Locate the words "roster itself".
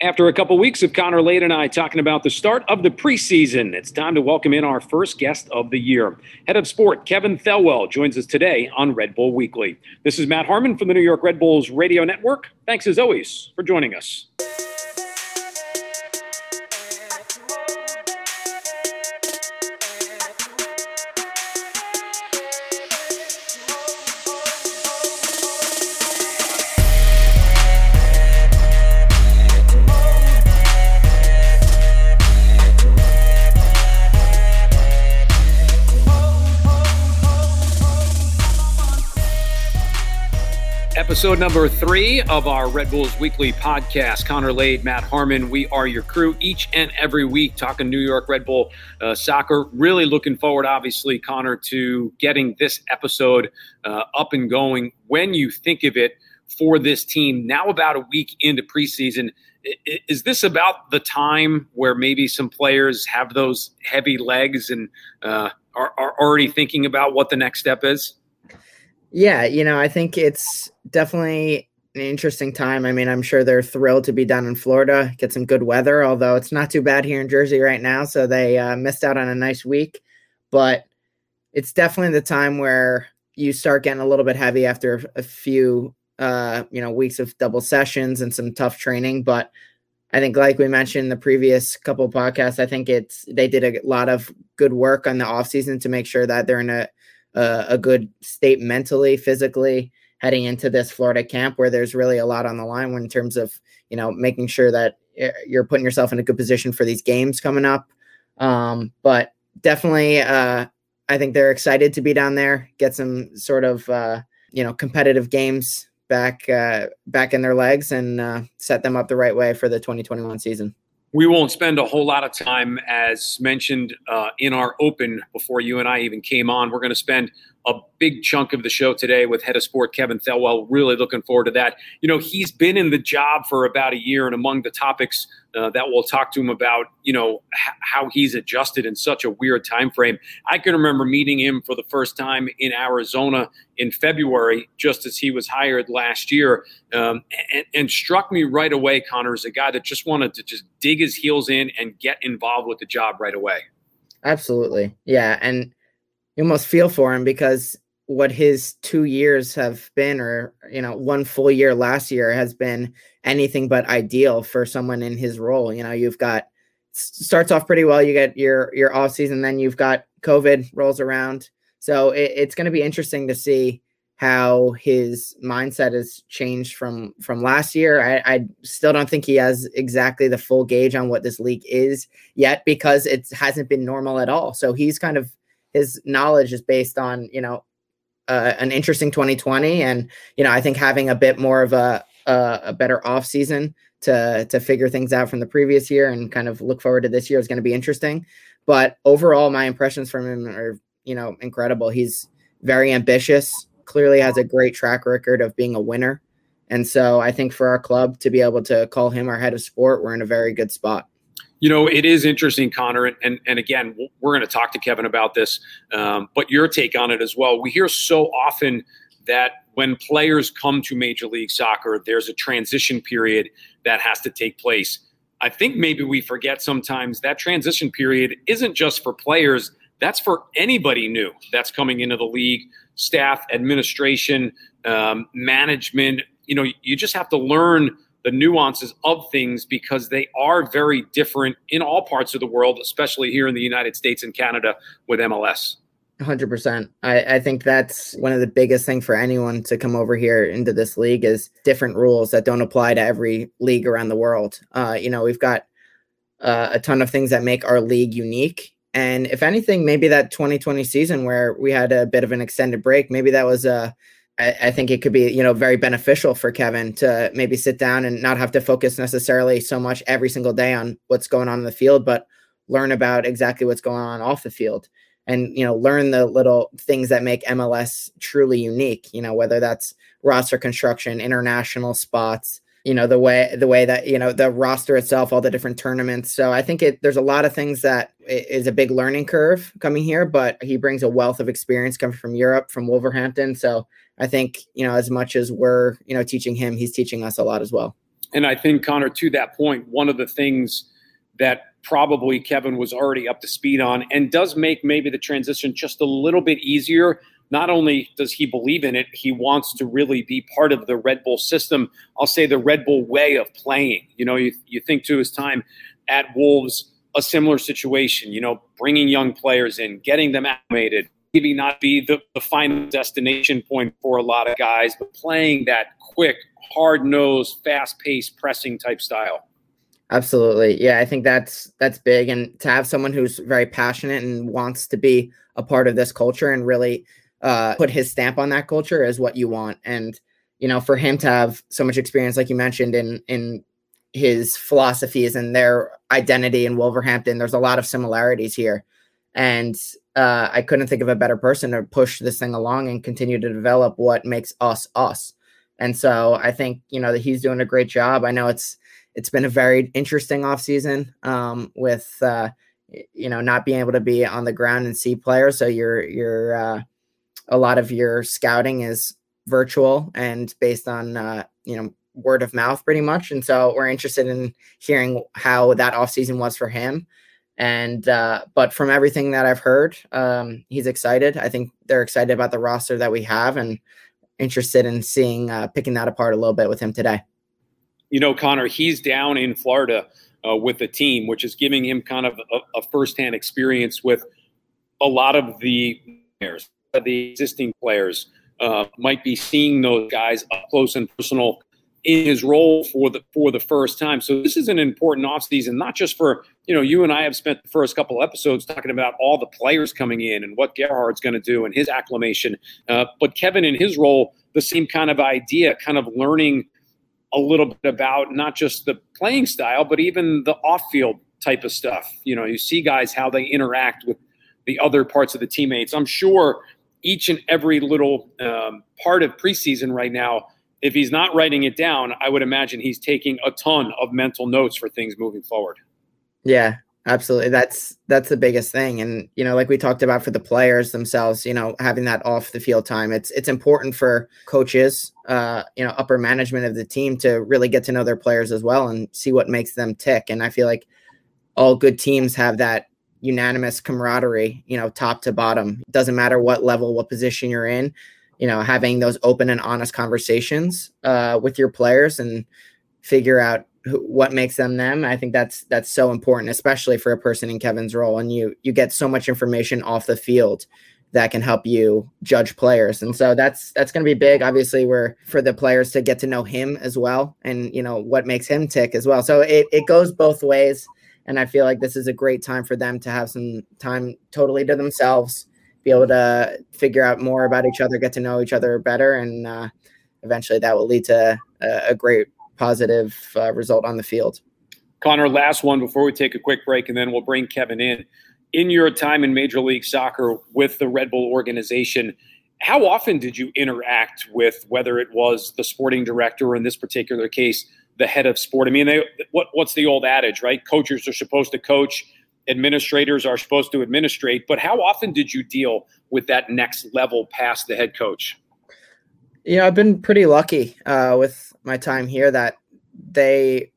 284.50-285.32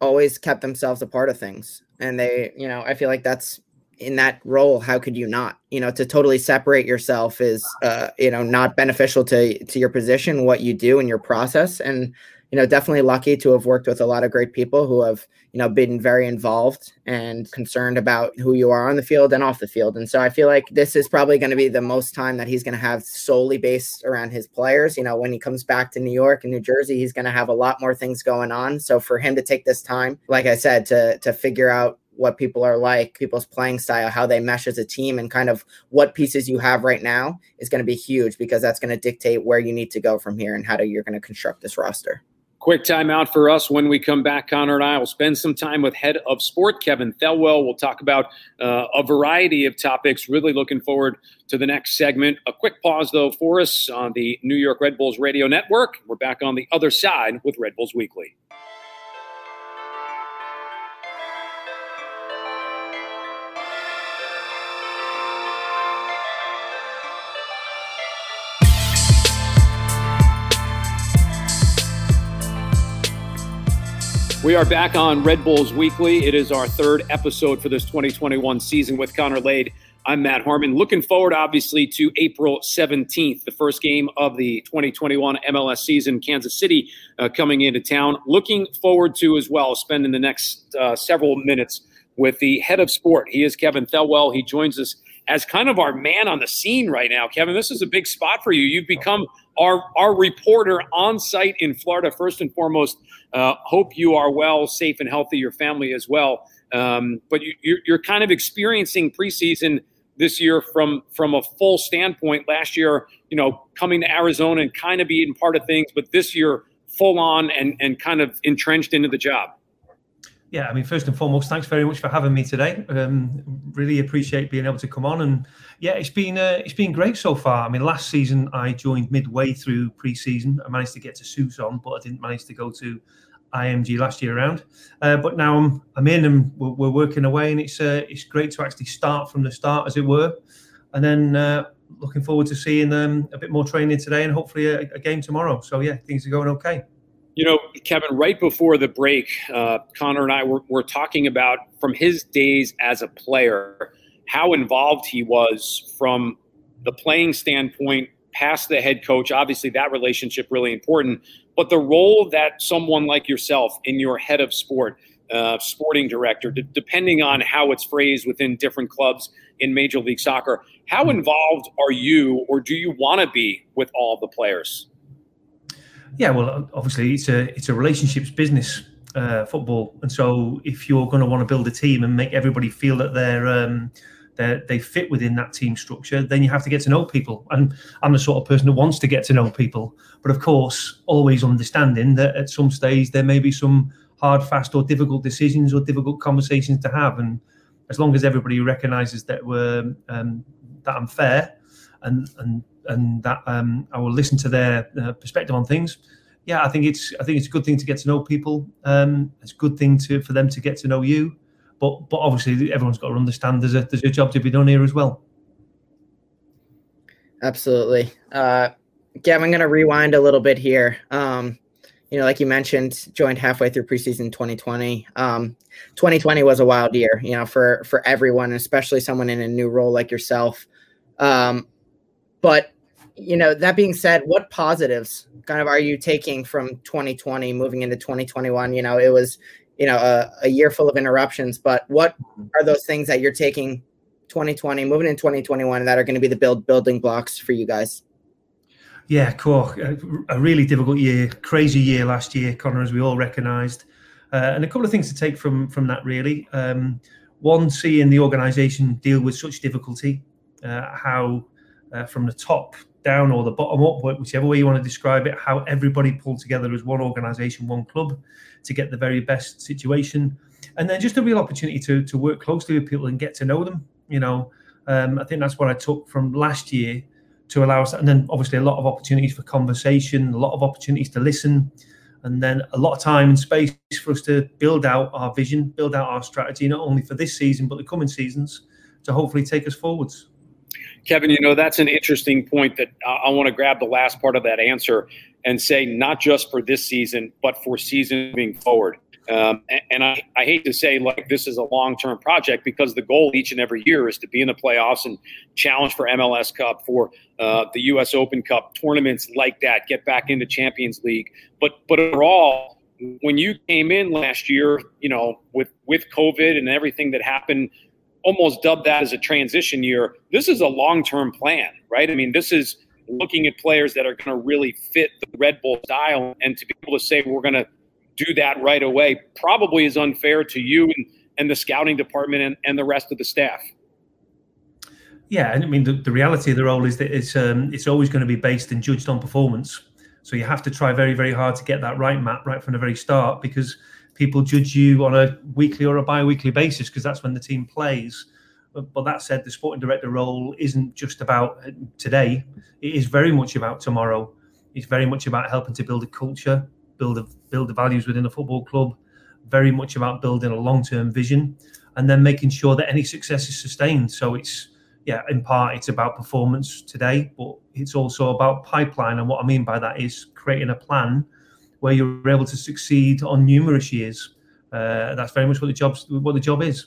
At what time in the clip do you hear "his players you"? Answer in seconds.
24.32-25.04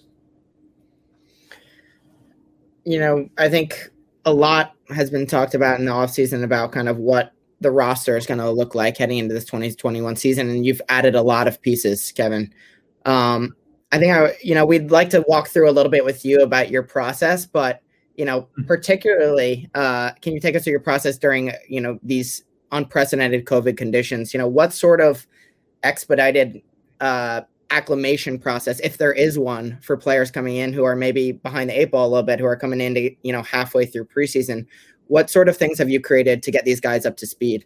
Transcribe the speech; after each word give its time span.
You 2.86 3.00
know, 3.00 3.30
I 3.38 3.50
think 3.50 3.90
a 4.26 4.34
lot 4.34 4.74
has 4.90 5.10
been 5.10 5.28
talked 5.28 5.54
about 5.54 5.80
in 5.80 5.86
the 5.86 5.92
offseason 5.92 6.44
about 6.44 6.72
kind 6.72 6.88
of 6.88 6.98
what 6.98 7.34
the 7.60 7.72
roster 7.72 8.18
is 8.18 8.26
going 8.26 8.40
to 8.40 8.52
look 8.52 8.76
like 8.76 8.98
heading 8.98 9.18
into 9.18 9.34
this 9.34 9.46
2021 9.46 10.16
season, 10.16 10.50
and 10.50 10.66
you've 10.66 10.82
added 10.90 11.16
a 11.16 11.22
lot 11.22 11.48
of 11.48 11.62
pieces, 11.62 12.12
Kevin. 12.12 12.54
Um, 13.06 13.56
I 13.92 14.00
think 14.00 14.14
I, 14.14 14.36
you 14.42 14.56
know, 14.56 14.66
we'd 14.66 14.92
like 14.92 15.10
to 15.12 15.24
walk 15.28 15.50
through 15.50 15.70
a 15.70 15.72
little 15.72 15.92
bit 15.92 16.04
with 16.04 16.26
you 16.26 16.42
about 16.42 16.70
your 16.70 16.84
process, 16.84 17.46
but 17.46 17.82
you 18.16 18.26
know, 18.26 18.42
mm-hmm. 18.42 18.64
particularly, 18.64 19.70
uh, 19.76 20.12
can 20.22 20.34
you 20.34 20.40
take 20.40 20.56
us 20.56 20.64
through 20.64 20.72
your 20.72 20.80
process 20.80 21.18
during, 21.18 21.52
you 21.68 21.82
know, 21.82 22.00
these 22.04 22.44
unprecedented 22.74 23.46
COVID 23.46 23.78
conditions? 23.78 24.34
You 24.34 24.40
know, 24.40 24.48
what 24.48 24.74
sort 24.74 25.00
of 25.00 25.26
expedited 25.84 26.62
uh, 27.00 27.42
acclimation 27.70 28.38
process, 28.38 28.80
if 28.82 28.98
there 28.98 29.14
is 29.14 29.40
one, 29.40 29.80
for 29.82 29.96
players 29.96 30.30
coming 30.30 30.58
in 30.58 30.74
who 30.74 30.84
are 30.84 30.96
maybe 30.96 31.32
behind 31.32 31.70
the 31.70 31.80
eight 31.80 31.92
ball 31.92 32.08
a 32.08 32.10
little 32.10 32.24
bit, 32.24 32.40
who 32.40 32.46
are 32.46 32.58
coming 32.58 32.82
in 32.82 32.94
to, 32.96 33.16
you 33.24 33.32
know, 33.32 33.42
halfway 33.42 33.86
through 33.86 34.06
preseason? 34.06 34.66
What 35.08 35.30
sort 35.30 35.50
of 35.50 35.58
things 35.58 35.78
have 35.80 35.90
you 35.90 36.02
created 36.02 36.44
to 36.44 36.52
get 36.52 36.66
these 36.66 36.80
guys 36.80 37.06
up 37.06 37.18
to 37.18 37.28
speed? 37.28 37.66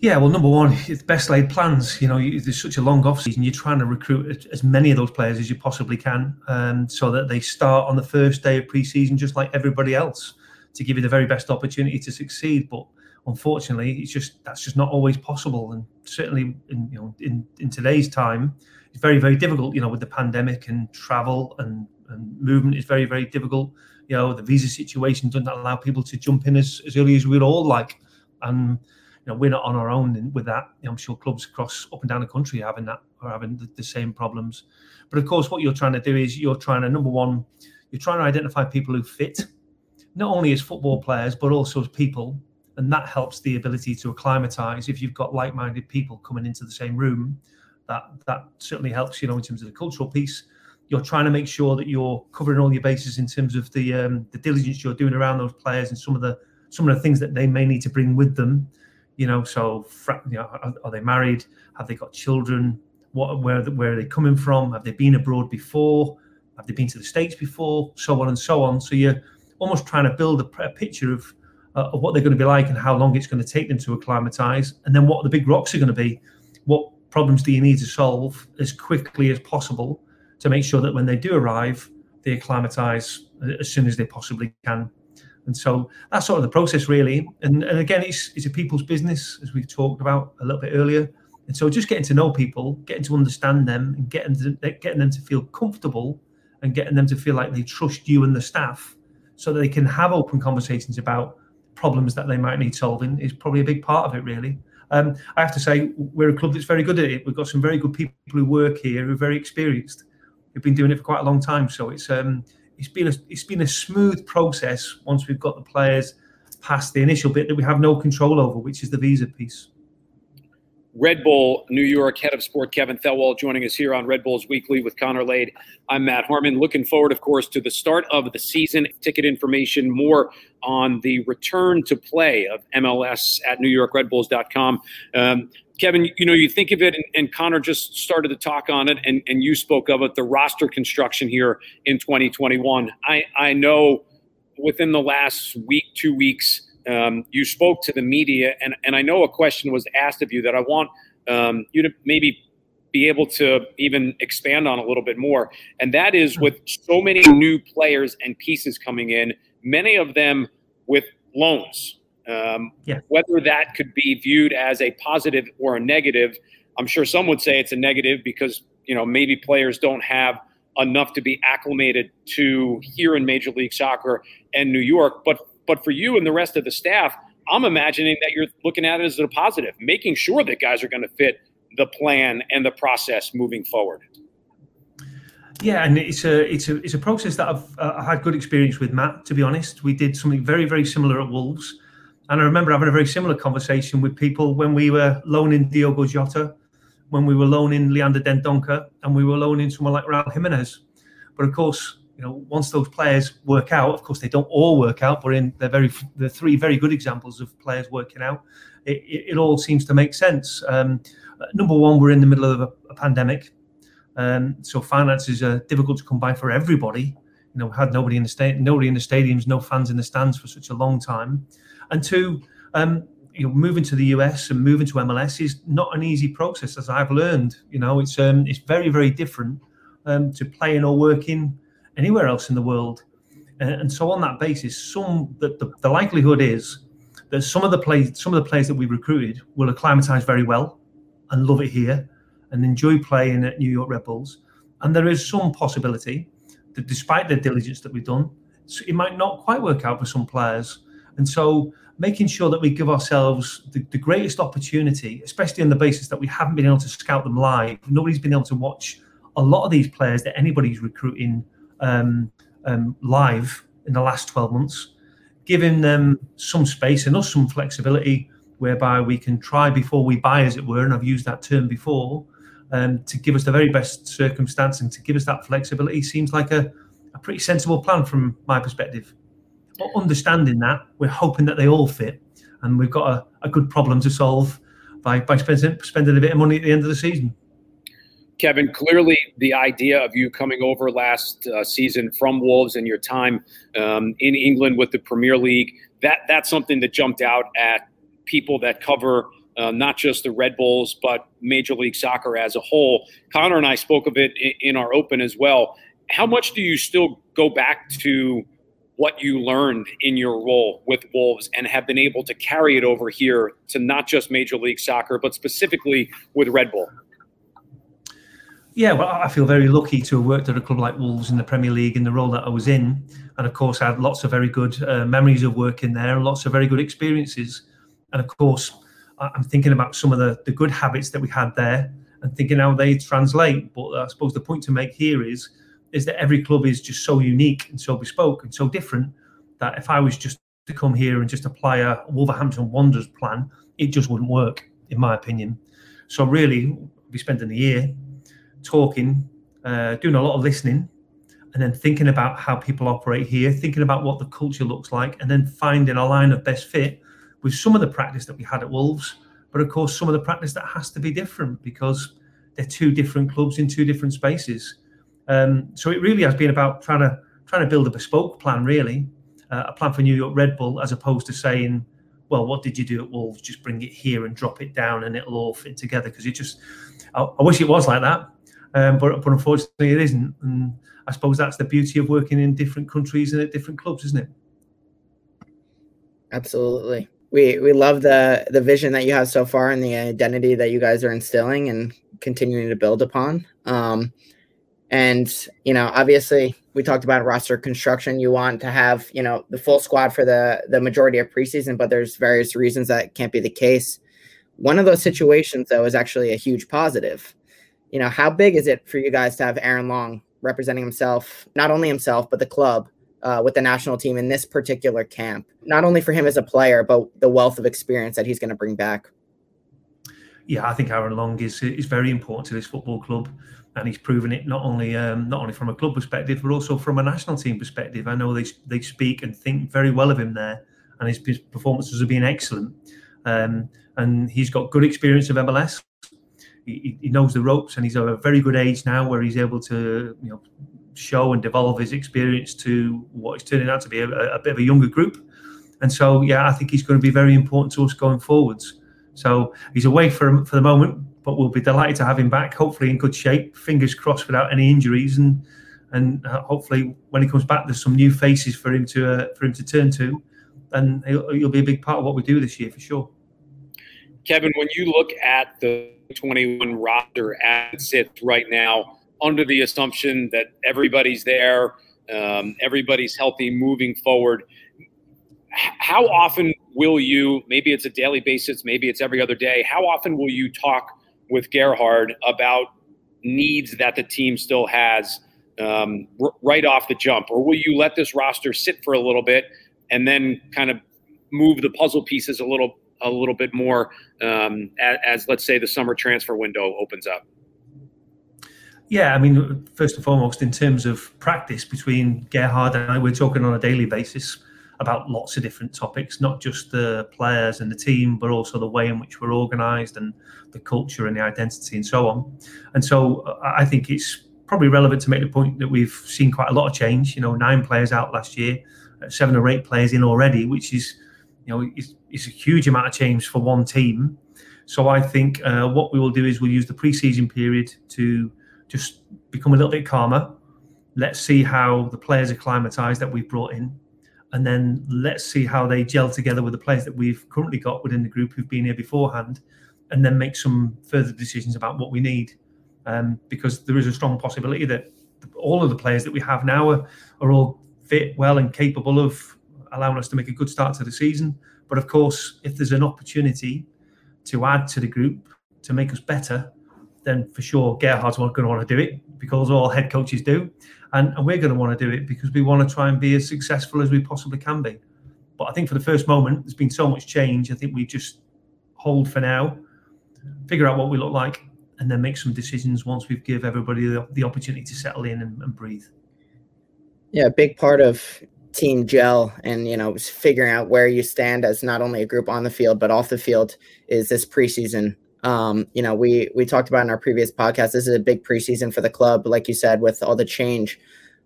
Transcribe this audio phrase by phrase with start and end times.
[0.00, 2.02] Yeah, well, number one, it's best laid plans.
[2.02, 3.42] You know, you, there's such a long off season.
[3.42, 7.10] You're trying to recruit as many of those players as you possibly can, um, so
[7.10, 10.34] that they start on the first day of preseason just like everybody else,
[10.74, 12.68] to give you the very best opportunity to succeed.
[12.68, 12.86] But
[13.26, 15.72] unfortunately, it's just that's just not always possible.
[15.72, 18.54] And certainly, in you know, in, in today's time,
[18.92, 19.74] it's very very difficult.
[19.74, 23.72] You know, with the pandemic and travel and, and movement is very very difficult.
[24.08, 27.26] You know, the visa situation doesn't allow people to jump in as, as early as
[27.26, 28.00] we'd all like,
[28.42, 28.78] and
[29.26, 30.68] you know, we're not on our own with that.
[30.82, 33.30] You know, I'm sure clubs across up and down the country are having that are
[33.30, 34.64] having the, the, same problems.
[35.08, 37.46] But of course, what you're trying to do is you're trying to number one,
[37.90, 39.46] you're trying to identify people who fit,
[40.14, 42.38] not only as football players but also as people,
[42.76, 44.88] and that helps the ability to acclimatise.
[44.88, 47.40] If you've got like-minded people coming into the same room,
[47.88, 49.22] that that certainly helps.
[49.22, 50.44] You know, in terms of the cultural piece.
[50.88, 53.94] You're trying to make sure that you're covering all your bases in terms of the
[53.94, 56.38] um, the diligence you're doing around those players and some of the
[56.68, 58.68] some of the things that they may need to bring with them
[59.16, 61.44] you know, so you know, are, are, they married?
[61.78, 62.80] Have they got children?
[63.12, 64.72] What, where, where are they coming from?
[64.72, 66.18] Have they been abroad before?
[66.56, 67.92] Have they been to the states before?
[67.94, 68.80] So on and so on.
[68.80, 69.22] So you're
[69.58, 71.32] almost trying to build a, a picture of,
[71.74, 73.68] uh, of what they're going to be like and how long it's going to take
[73.68, 76.20] them to acclimatise, and then what the big rocks are going to be.
[76.64, 80.02] What problems do you need to solve as quickly as possible
[80.40, 81.88] to make sure that when they do arrive,
[82.22, 83.26] they acclimatise
[83.60, 84.90] as soon as they possibly can.
[85.46, 87.28] And so that's sort of the process, really.
[87.42, 90.72] And, and again, it's, it's a people's business, as we've talked about a little bit
[90.74, 91.10] earlier.
[91.46, 94.98] And so just getting to know people, getting to understand them, and getting, to, getting
[94.98, 96.20] them to feel comfortable
[96.62, 98.96] and getting them to feel like they trust you and the staff
[99.36, 101.36] so that they can have open conversations about
[101.74, 104.58] problems that they might need solving is probably a big part of it, really.
[104.90, 107.26] Um, I have to say, we're a club that's very good at it.
[107.26, 110.04] We've got some very good people who work here who are very experienced.
[110.54, 111.68] We've been doing it for quite a long time.
[111.68, 112.44] So it's um,
[112.78, 116.14] it's been a it's been a smooth process once we've got the players
[116.60, 119.68] past the initial bit that we have no control over, which is the visa piece.
[120.96, 124.46] Red Bull New York head of sport Kevin Thelwell joining us here on Red Bulls
[124.48, 125.52] Weekly with Connor Lade.
[125.88, 126.60] I'm Matt Harmon.
[126.60, 128.86] Looking forward, of course, to the start of the season.
[129.00, 130.30] Ticket information more
[130.62, 134.80] on the return to play of MLS at NewYorkRedBulls.com.
[135.14, 138.70] Um, Kevin, you know, you think of it, and, and, Connor just started to talk
[138.70, 142.92] on it, and, and you spoke of it, the roster construction here in 2021.
[143.04, 144.04] I, I know
[144.56, 149.02] within the last week, two weeks, um, you spoke to the media, and, and I
[149.02, 150.90] know a question was asked of you that I want
[151.28, 152.38] um, you to maybe
[152.92, 155.50] be able to even expand on a little bit more.
[155.80, 160.46] And that is with so many new players and pieces coming in, many of them
[160.86, 163.00] with loans um, yeah.
[163.08, 166.36] Whether that could be viewed as a positive or a negative,
[166.78, 170.40] I'm sure some would say it's a negative because you know maybe players don't have
[170.78, 174.22] enough to be acclimated to here in Major League Soccer
[174.54, 175.24] and New York.
[175.24, 177.14] But but for you and the rest of the staff,
[177.48, 180.88] I'm imagining that you're looking at it as a positive, making sure that guys are
[180.88, 181.40] going to fit
[181.76, 184.02] the plan and the process moving forward.
[185.62, 188.80] Yeah, and it's a it's a it's a process that I've uh, had good experience
[188.80, 189.24] with, Matt.
[189.26, 191.78] To be honest, we did something very very similar at Wolves.
[192.28, 196.06] And I remember having a very similar conversation with people when we were loaning Diogo
[196.06, 196.54] Jota,
[197.10, 200.80] when we were loaning Leander Dendoncker, and we were loaning someone like Raul Jimenez.
[201.36, 204.78] But of course, you know, once those players work out, of course they don't all
[204.78, 208.42] work out, but in they're very the three very good examples of players working out.
[208.84, 210.62] It, it, it all seems to make sense.
[210.68, 211.00] Um,
[211.54, 213.52] number one, we're in the middle of a, a pandemic,
[214.16, 217.16] um, so finances are difficult to come by for everybody.
[217.54, 220.02] You know, had nobody in the state, nobody in the stadiums, no fans in the
[220.02, 221.46] stands for such a long time
[221.90, 222.42] and two,
[222.74, 226.28] um, you know, moving to the US and moving to MLS is not an easy
[226.28, 227.56] process, as I've learned.
[227.70, 229.60] You know, it's um, it's very very different
[230.06, 231.58] um, to playing or working
[231.96, 233.04] anywhere else in the world.
[233.60, 236.80] And, and so on that basis, some the, the, the, likelihood is
[237.30, 240.42] that some of the players some of the players that we recruited will acclimatise very
[240.42, 240.78] well
[241.30, 242.08] and love it here
[242.50, 244.38] and enjoy playing at New York Red Bulls.
[244.82, 246.28] And there is some possibility
[246.74, 248.30] that despite the diligence that we've done,
[248.86, 250.80] it might not quite work out for some players.
[251.16, 255.76] And so making sure that we give ourselves the, the, greatest opportunity, especially on the
[255.76, 257.78] basis that we haven't been able to scout them live.
[257.88, 259.00] Nobody's been able to watch
[259.36, 261.44] a lot of these players that anybody's recruiting
[261.84, 262.32] um,
[262.64, 264.94] um, live in the last 12 months,
[265.44, 270.42] giving them some space and us some flexibility whereby we can try before we buy,
[270.42, 270.84] as it were.
[270.84, 272.24] And I've used that term before.
[272.72, 276.32] Um, to give us the very best circumstance and to give us that flexibility seems
[276.32, 276.72] like a,
[277.14, 279.14] a pretty sensible plan from my perspective.
[279.78, 282.20] But understanding that, we're hoping that they all fit,
[282.62, 284.58] and we've got a, a good problem to solve
[285.02, 287.34] by, by spending, spending a bit of money at the end of the season.
[288.38, 292.98] Kevin, clearly the idea of you coming over last uh, season from Wolves and your
[292.98, 293.44] time
[293.76, 297.88] um, in England with the Premier League, that that's something that jumped out at
[298.24, 302.60] people that cover uh, not just the Red Bulls, but Major League Soccer as a
[302.60, 303.06] whole.
[303.32, 305.76] Connor and I spoke of it in, in our open as well.
[306.10, 308.44] How much do you still go back to
[308.96, 312.84] what you learned in your role with Wolves and have been able to carry it
[312.84, 316.88] over here to not just Major League Soccer, but specifically with Red Bull?
[318.76, 321.36] Yeah, well, I feel very lucky to have worked at a club like Wolves in
[321.36, 323.06] the Premier League in the role that I was in.
[323.38, 326.24] And of course, I had lots of very good uh, memories of working there and
[326.24, 327.62] lots of very good experiences.
[328.12, 328.72] And of course,
[329.18, 332.58] I'm thinking about some of the, the good habits that we had there and thinking
[332.58, 333.72] how they translate.
[333.74, 335.50] But I suppose the point to make here is
[335.92, 339.12] is that every club is just so unique and so bespoke and so different
[339.60, 343.48] that if I was just to come here and just apply a Wolverhampton Wanderers plan,
[343.78, 345.56] it just wouldn't work, in my opinion.
[346.08, 347.94] So really, we be spending a year
[348.64, 349.28] talking,
[349.64, 350.88] uh, doing a lot of listening,
[351.52, 355.20] and then thinking about how people operate here, thinking about what the culture looks like,
[355.20, 357.00] and then finding a line of best fit
[357.42, 359.16] with some of the practice that we had at Wolves,
[359.52, 362.14] but of course some of the practice that has to be different because
[362.56, 364.78] they're two different clubs in two different spaces.
[365.28, 368.64] Um, so it really has been about trying to trying to build a bespoke plan,
[368.64, 369.06] really,
[369.50, 371.84] uh, a plan for New York Red Bull, as opposed to saying,
[372.30, 373.40] "Well, what did you do at Wolves?
[373.40, 376.32] Just bring it here and drop it down, and it'll all fit together." Because it
[376.32, 376.58] just,
[377.14, 378.28] I, I, wish it was like that,
[378.74, 380.34] um, but but unfortunately it isn't.
[380.42, 380.74] And
[381.06, 384.20] I suppose that's the beauty of working in different countries and at different clubs, isn't
[384.20, 384.28] it?
[386.32, 387.08] Absolutely.
[387.30, 390.70] We we love the the vision that you have so far and the identity that
[390.70, 393.46] you guys are instilling and continuing to build upon.
[393.66, 394.12] Um,
[394.90, 398.20] and, you know, obviously we talked about roster construction.
[398.20, 401.76] You want to have, you know, the full squad for the the majority of preseason,
[401.76, 403.98] but there's various reasons that can't be the case.
[404.56, 407.34] One of those situations though is actually a huge positive.
[407.94, 411.46] You know, how big is it for you guys to have Aaron Long representing himself,
[411.54, 412.88] not only himself, but the club
[413.22, 415.46] uh, with the national team in this particular camp?
[415.62, 418.48] Not only for him as a player, but the wealth of experience that he's going
[418.48, 419.08] to bring back.
[420.48, 423.28] Yeah, I think Aaron Long is is very important to this football club
[423.76, 426.76] and he's proven it not only um, not only from a club perspective but also
[426.76, 428.08] from a national team perspective.
[428.08, 430.64] I know they they speak and think very well of him there,
[430.98, 432.74] and his, his performances have been excellent.
[433.24, 435.80] Um, and he's got good experience of MLS.
[436.66, 439.36] He, he, knows the ropes, and he's at a very good age now where he's
[439.36, 440.40] able to you know
[440.94, 444.52] show and develop his experience to what is turning out to be a, a bit
[444.52, 445.28] of a younger group.
[445.80, 448.80] And so, yeah, I think he's going to be very important to us going forwards.
[449.14, 452.54] So he's away for for the moment, but we'll be delighted to have him back.
[452.54, 453.56] Hopefully in good shape.
[453.56, 455.44] Fingers crossed without any injuries, and
[455.92, 459.26] and uh, hopefully when he comes back, there's some new faces for him to uh,
[459.36, 460.22] for him to turn to,
[460.72, 463.08] and he'll, he'll be a big part of what we do this year for sure.
[464.26, 469.60] Kevin, when you look at the 21 roster as it sits right now, under the
[469.60, 471.74] assumption that everybody's there,
[472.12, 474.44] um, everybody's healthy, moving forward,
[475.50, 479.84] how often will you, maybe it's a daily basis, maybe it's every other day, how
[479.84, 480.98] often will you talk
[481.30, 482.68] with Gerhard about
[483.22, 485.20] needs that the team still has
[485.60, 487.26] um, r- right off the jump?
[487.30, 489.46] Or will you let this roster sit for a little bit
[489.90, 490.78] and then kind of
[491.30, 493.90] move the puzzle pieces a little a little bit more
[494.22, 497.26] um, as, as, let's say, the summer transfer window opens up?
[498.88, 503.14] Yeah, I mean, first and foremost, in terms of practice between Gerhard and I, we're
[503.14, 504.38] talking on a daily basis
[504.80, 508.68] about lots of different topics, not just the players and the team, but also the
[508.68, 510.12] way in which we're organised and
[510.50, 512.38] the culture and the identity and so on.
[512.74, 516.30] And so uh, I think it's probably relevant to make the point that we've seen
[516.30, 517.16] quite a lot of change.
[517.16, 518.58] You know, nine players out last year,
[519.02, 520.96] uh, seven or eight players in already, which is,
[521.46, 524.18] you know, is, is a huge amount of change for one team.
[524.66, 528.32] So I think uh, what we will do is we'll use the pre-season period to
[528.68, 530.32] just become a little bit calmer.
[530.96, 533.78] Let's see how the players acclimatise that we've brought in
[534.34, 537.84] and then let's see how they gel together with the players that we've currently got
[537.84, 539.40] within the group who've been here beforehand,
[539.92, 542.32] and then make some further decisions about what we need.
[542.84, 544.92] Um, because there is a strong possibility that
[545.36, 546.88] all of the players that we have now are,
[547.20, 549.36] are all fit, well, and capable of
[549.74, 551.38] allowing us to make a good start to the season.
[551.68, 553.66] But of course, if there's an opportunity
[554.24, 555.28] to add to the group
[555.62, 556.52] to make us better,
[557.04, 560.50] then for sure Gerhard's going to want to do it because all head coaches do,
[560.92, 563.00] and, and we're going to want to do it because we want to try and
[563.00, 564.78] be as successful as we possibly can be.
[565.36, 567.50] But I think for the first moment, there's been so much change.
[567.50, 568.20] I think we just
[568.74, 569.58] hold for now,
[570.46, 571.42] figure out what we look like,
[571.78, 575.22] and then make some decisions once we've give everybody the, the opportunity to settle in
[575.22, 575.84] and, and breathe.
[577.10, 578.22] Yeah, a big part of
[578.54, 582.28] team gel and you know figuring out where you stand as not only a group
[582.28, 583.56] on the field but off the field
[583.88, 584.96] is this preseason.
[585.22, 588.24] Um, you know we we talked about in our previous podcast this is a big
[588.24, 590.78] preseason for the club like you said with all the change.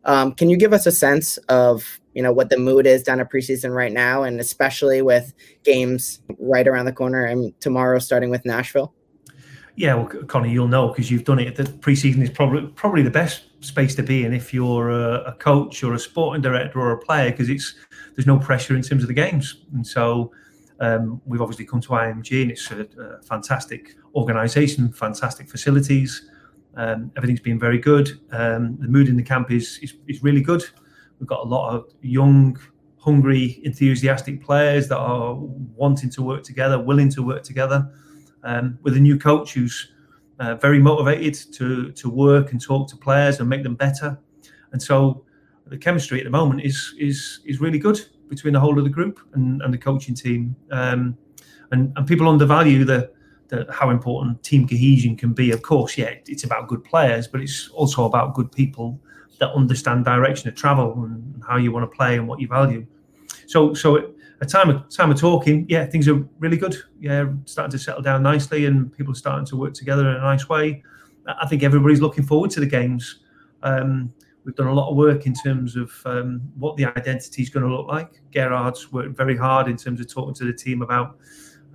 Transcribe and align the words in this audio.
Um, 0.05 0.33
can 0.33 0.49
you 0.49 0.57
give 0.57 0.73
us 0.73 0.87
a 0.87 0.93
sense 0.93 1.37
of 1.49 2.01
you 2.15 2.23
know 2.23 2.33
what 2.33 2.49
the 2.49 2.59
mood 2.59 2.87
is 2.87 3.03
down 3.03 3.21
at 3.21 3.31
preseason 3.31 3.75
right 3.75 3.93
now 3.93 4.23
and 4.23 4.41
especially 4.41 5.03
with 5.03 5.35
games 5.65 6.21
right 6.39 6.67
around 6.67 6.87
the 6.87 6.93
corner 6.93 7.25
and 7.25 7.59
tomorrow 7.61 7.99
starting 7.99 8.31
with 8.31 8.45
nashville? 8.45 8.95
Yeah, 9.77 9.95
well, 9.95 10.07
Connie, 10.07 10.51
you'll 10.51 10.67
know 10.67 10.89
because 10.89 11.09
you've 11.09 11.23
done 11.23 11.39
it. 11.39 11.55
The 11.55 11.63
preseason 11.63 12.21
is 12.23 12.31
probably 12.31 12.67
probably 12.69 13.03
the 13.03 13.11
best 13.11 13.45
space 13.61 13.95
to 13.97 14.03
be 14.03 14.25
in 14.25 14.33
if 14.33 14.55
you're 14.55 14.91
a, 14.91 15.23
a 15.25 15.33
coach 15.33 15.83
or 15.83 15.95
a 15.95 15.99
sporting 15.99 16.43
director 16.43 16.79
or 16.81 16.93
a 16.93 16.99
player 16.99 17.31
because 17.31 17.49
it's 17.49 17.75
there's 18.15 18.27
no 18.27 18.39
pressure 18.39 18.75
in 18.75 18.83
terms 18.83 19.03
of 19.03 19.09
the 19.09 19.15
games. 19.15 19.65
And 19.73 19.87
so 19.87 20.33
um, 20.81 21.21
we've 21.27 21.43
obviously 21.43 21.65
come 21.65 21.81
to 21.81 21.89
IMG 21.89 22.43
and 22.43 22.51
it's 22.51 22.71
a, 22.71 22.87
a 23.01 23.23
fantastic 23.23 23.97
organisation, 24.15 24.93
fantastic 24.93 25.49
facilities. 25.49 26.29
Um, 26.77 27.11
everything's 27.17 27.41
been 27.41 27.59
very 27.59 27.79
good. 27.79 28.21
Um, 28.31 28.77
the 28.81 28.89
mood 28.89 29.09
in 29.09 29.17
the 29.17 29.23
camp 29.23 29.51
is, 29.51 29.79
is 29.83 29.95
is 30.07 30.23
really 30.23 30.43
good. 30.43 30.63
We've 31.19 31.27
got 31.27 31.41
a 31.41 31.49
lot 31.49 31.75
of 31.75 31.93
young, 32.01 32.59
hungry, 32.99 33.61
enthusiastic 33.65 34.43
players 34.43 34.89
that 34.89 34.99
are 34.99 35.35
wanting 35.35 36.11
to 36.11 36.23
work 36.23 36.45
together, 36.45 36.79
willing 36.79 37.11
to 37.11 37.23
work 37.23 37.43
together 37.43 37.91
um, 38.45 38.79
with 38.83 38.97
a 38.97 39.01
new 39.01 39.19
coach 39.19 39.55
who's 39.55 39.93
uh, 40.39 40.55
very 40.57 40.79
motivated 40.79 41.35
to 41.55 41.93
to 41.93 42.09
work 42.09 42.53
and 42.53 42.61
talk 42.61 42.89
to 42.89 42.97
players 42.97 43.41
and 43.41 43.49
make 43.49 43.63
them 43.63 43.75
better. 43.75 44.19
And 44.73 44.83
so 44.83 45.25
the 45.67 45.79
chemistry 45.79 46.19
at 46.19 46.25
the 46.25 46.31
moment 46.31 46.63
is 46.63 46.95
is 46.99 47.41
is 47.45 47.61
really 47.61 47.79
good 47.79 48.01
between 48.29 48.53
the 48.53 48.61
whole 48.61 48.79
of 48.79 48.85
the 48.85 48.91
group 48.91 49.21
and, 49.35 49.63
and 49.63 49.73
the 49.73 49.79
coaching 49.79 50.15
team. 50.15 50.55
Um, 50.71 51.17
and 51.71 51.93
and 51.97 52.07
people 52.07 52.29
undervalue 52.29 52.85
the, 52.85 53.11
the 53.49 53.67
how 53.71 53.91
important 53.91 54.43
team 54.43 54.67
cohesion 54.67 55.17
can 55.17 55.33
be. 55.33 55.51
Of 55.51 55.63
course, 55.63 55.99
yeah, 55.99 56.15
it's 56.27 56.45
about 56.45 56.69
good 56.69 56.85
players, 56.85 57.27
but 57.27 57.41
it's 57.41 57.69
also 57.69 58.05
about 58.05 58.35
good 58.35 58.51
people 58.53 59.01
that 59.39 59.51
understand 59.53 60.05
direction 60.05 60.49
of 60.49 60.55
travel 60.55 60.93
and 61.05 61.43
how 61.47 61.57
you 61.57 61.73
want 61.73 61.91
to 61.91 61.97
play 61.97 62.17
and 62.17 62.27
what 62.27 62.41
you 62.41 62.49
value. 62.49 62.87
So 63.47 63.75
so 63.75 63.97
it, 63.97 64.15
a 64.41 64.47
time 64.47 64.71
of 64.71 64.89
time 64.89 65.11
of 65.11 65.19
talking, 65.19 65.67
yeah, 65.69 65.87
things 65.87 66.09
are 66.09 66.23
really 66.39 66.57
good. 66.57 66.77
Yeah, 67.01 67.27
starting 67.45 67.73
to 67.73 67.79
settle 67.79 68.03
down 68.03 68.23
nicely, 68.23 68.67
and 68.67 68.93
people 68.93 69.13
are 69.13 69.17
starting 69.17 69.47
to 69.47 69.57
work 69.57 69.75
together 69.75 70.09
in 70.09 70.17
a 70.17 70.21
nice 70.21 70.49
way. 70.49 70.83
I 71.27 71.47
think 71.47 71.63
everybody's 71.63 72.01
looking 72.01 72.25
forward 72.25 72.51
to 72.53 72.61
the 72.61 72.67
games. 72.67 73.21
Um, 73.63 74.13
we've 74.45 74.55
done 74.55 74.69
a 74.69 74.73
lot 74.73 74.91
of 74.91 74.97
work 74.97 75.27
in 75.27 75.35
terms 75.35 75.77
of 75.77 75.93
um, 76.07 76.41
what 76.57 76.77
the 76.77 76.87
identity 76.87 77.43
is 77.43 77.51
going 77.51 77.67
to 77.67 77.75
look 77.75 77.87
like. 77.87 78.23
Gerhard's 78.33 78.91
worked 78.93 79.17
very 79.17 79.37
hard 79.37 79.69
in 79.69 79.77
terms 79.77 80.01
of 80.01 80.11
talking 80.11 80.35
to 80.35 80.45
the 80.45 80.53
team 80.53 80.83
about 80.83 81.19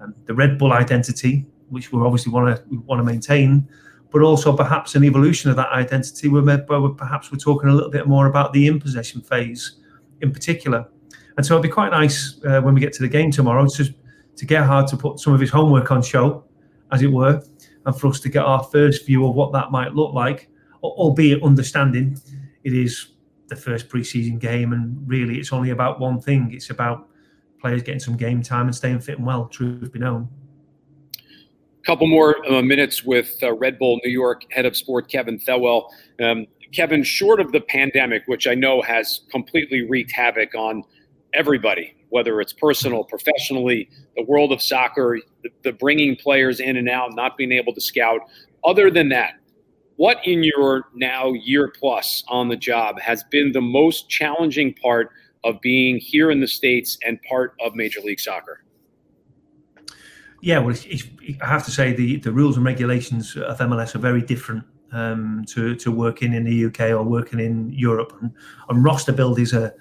um, 0.01 0.15
the 0.25 0.33
Red 0.33 0.57
Bull 0.57 0.73
identity, 0.73 1.45
which 1.69 1.91
we 1.91 2.01
obviously 2.01 2.31
want 2.31 2.55
to 2.55 2.77
want 2.85 2.99
to 2.99 3.03
maintain, 3.03 3.67
but 4.09 4.21
also 4.21 4.55
perhaps 4.55 4.95
an 4.95 5.03
evolution 5.03 5.49
of 5.49 5.55
that 5.57 5.69
identity 5.71 6.29
where, 6.29 6.41
where 6.41 6.89
perhaps 6.89 7.31
we're 7.31 7.37
talking 7.37 7.69
a 7.69 7.73
little 7.73 7.91
bit 7.91 8.07
more 8.07 8.27
about 8.27 8.53
the 8.53 8.67
in 8.67 8.79
possession 8.79 9.21
phase 9.21 9.79
in 10.21 10.31
particular. 10.31 10.87
And 11.37 11.45
so 11.45 11.55
it'd 11.55 11.63
be 11.63 11.69
quite 11.69 11.91
nice 11.91 12.39
uh, 12.45 12.61
when 12.61 12.73
we 12.73 12.81
get 12.81 12.93
to 12.93 13.01
the 13.01 13.09
game 13.09 13.31
tomorrow 13.31 13.67
to, 13.67 13.93
to 14.35 14.45
Gerhard 14.45 14.87
to 14.87 14.97
put 14.97 15.19
some 15.19 15.33
of 15.33 15.39
his 15.39 15.49
homework 15.49 15.91
on 15.91 16.01
show, 16.01 16.43
as 16.91 17.01
it 17.01 17.11
were, 17.11 17.43
and 17.85 17.99
for 17.99 18.07
us 18.07 18.19
to 18.21 18.29
get 18.29 18.43
our 18.43 18.63
first 18.63 19.05
view 19.05 19.25
of 19.27 19.35
what 19.35 19.51
that 19.53 19.71
might 19.71 19.93
look 19.93 20.13
like, 20.13 20.49
albeit 20.83 21.41
understanding 21.43 22.19
it 22.63 22.73
is 22.73 23.13
the 23.47 23.55
first 23.55 23.89
preseason 23.89 24.39
game 24.39 24.73
and 24.73 24.97
really 25.07 25.37
it's 25.37 25.51
only 25.51 25.71
about 25.71 25.99
one 25.99 26.19
thing. 26.19 26.51
It's 26.53 26.69
about 26.69 27.09
players 27.59 27.83
getting 27.83 27.99
some 27.99 28.17
game 28.17 28.41
time 28.41 28.67
and 28.67 28.75
staying 28.75 28.99
fit 28.99 29.17
and 29.17 29.25
well, 29.25 29.47
truth 29.47 29.91
be 29.91 29.99
known. 29.99 30.29
Couple 31.85 32.07
more 32.07 32.37
uh, 32.49 32.61
minutes 32.61 33.03
with 33.03 33.35
uh, 33.43 33.53
Red 33.53 33.77
Bull 33.77 33.99
New 34.05 34.11
York 34.11 34.43
head 34.51 34.65
of 34.65 34.75
sport 34.75 35.09
Kevin 35.09 35.37
Thelwell. 35.37 35.89
Um, 36.21 36.47
Kevin, 36.73 37.03
short 37.03 37.39
of 37.39 37.51
the 37.51 37.61
pandemic, 37.61 38.23
which 38.25 38.47
I 38.47 38.55
know 38.55 38.81
has 38.81 39.21
completely 39.29 39.81
wreaked 39.87 40.11
havoc 40.11 40.55
on 40.55 40.83
everybody, 41.33 41.95
whether 42.09 42.39
it's 42.41 42.53
personal, 42.53 43.03
professionally, 43.03 43.89
the 44.15 44.23
world 44.23 44.51
of 44.51 44.61
soccer, 44.61 45.19
the, 45.43 45.49
the, 45.63 45.71
bringing 45.71 46.15
players 46.15 46.59
in 46.59 46.77
and 46.77 46.89
out, 46.89 47.13
not 47.13 47.37
being 47.37 47.51
able 47.51 47.73
to 47.73 47.81
scout. 47.81 48.21
Other 48.63 48.89
than 48.89 49.09
that, 49.09 49.35
what 49.95 50.17
in 50.25 50.43
your 50.43 50.85
now 50.93 51.33
year 51.33 51.71
plus 51.79 52.23
on 52.27 52.47
the 52.47 52.55
job 52.55 52.99
has 52.99 53.23
been 53.23 53.51
the 53.51 53.61
most 53.61 54.09
challenging 54.09 54.73
part 54.73 55.11
of 55.43 55.59
being 55.61 55.97
here 55.97 56.31
in 56.31 56.39
the 56.39 56.47
States 56.47 56.97
and 57.05 57.21
part 57.23 57.55
of 57.59 57.75
Major 57.75 58.01
League 58.01 58.19
Soccer? 58.19 58.63
Yeah, 60.41 60.59
well, 60.59 60.71
it's, 60.71 60.85
it's, 60.85 61.03
I 61.41 61.47
have 61.47 61.63
to 61.65 61.71
say 61.71 61.93
the, 61.93 62.17
the 62.17 62.31
rules 62.31 62.57
and 62.57 62.65
regulations 62.65 63.35
of 63.37 63.57
MLS 63.59 63.95
are 63.95 63.99
very 63.99 64.21
different 64.21 64.65
um, 64.91 65.45
to, 65.49 65.75
to 65.75 65.91
working 65.91 66.33
in 66.33 66.43
the 66.43 66.65
UK 66.65 66.91
or 66.91 67.03
working 67.03 67.39
in 67.39 67.71
Europe. 67.71 68.13
And, 68.21 68.31
and 68.69 68.83
roster 68.83 69.13
build 69.13 69.39
is 69.39 69.53
a 69.53 69.73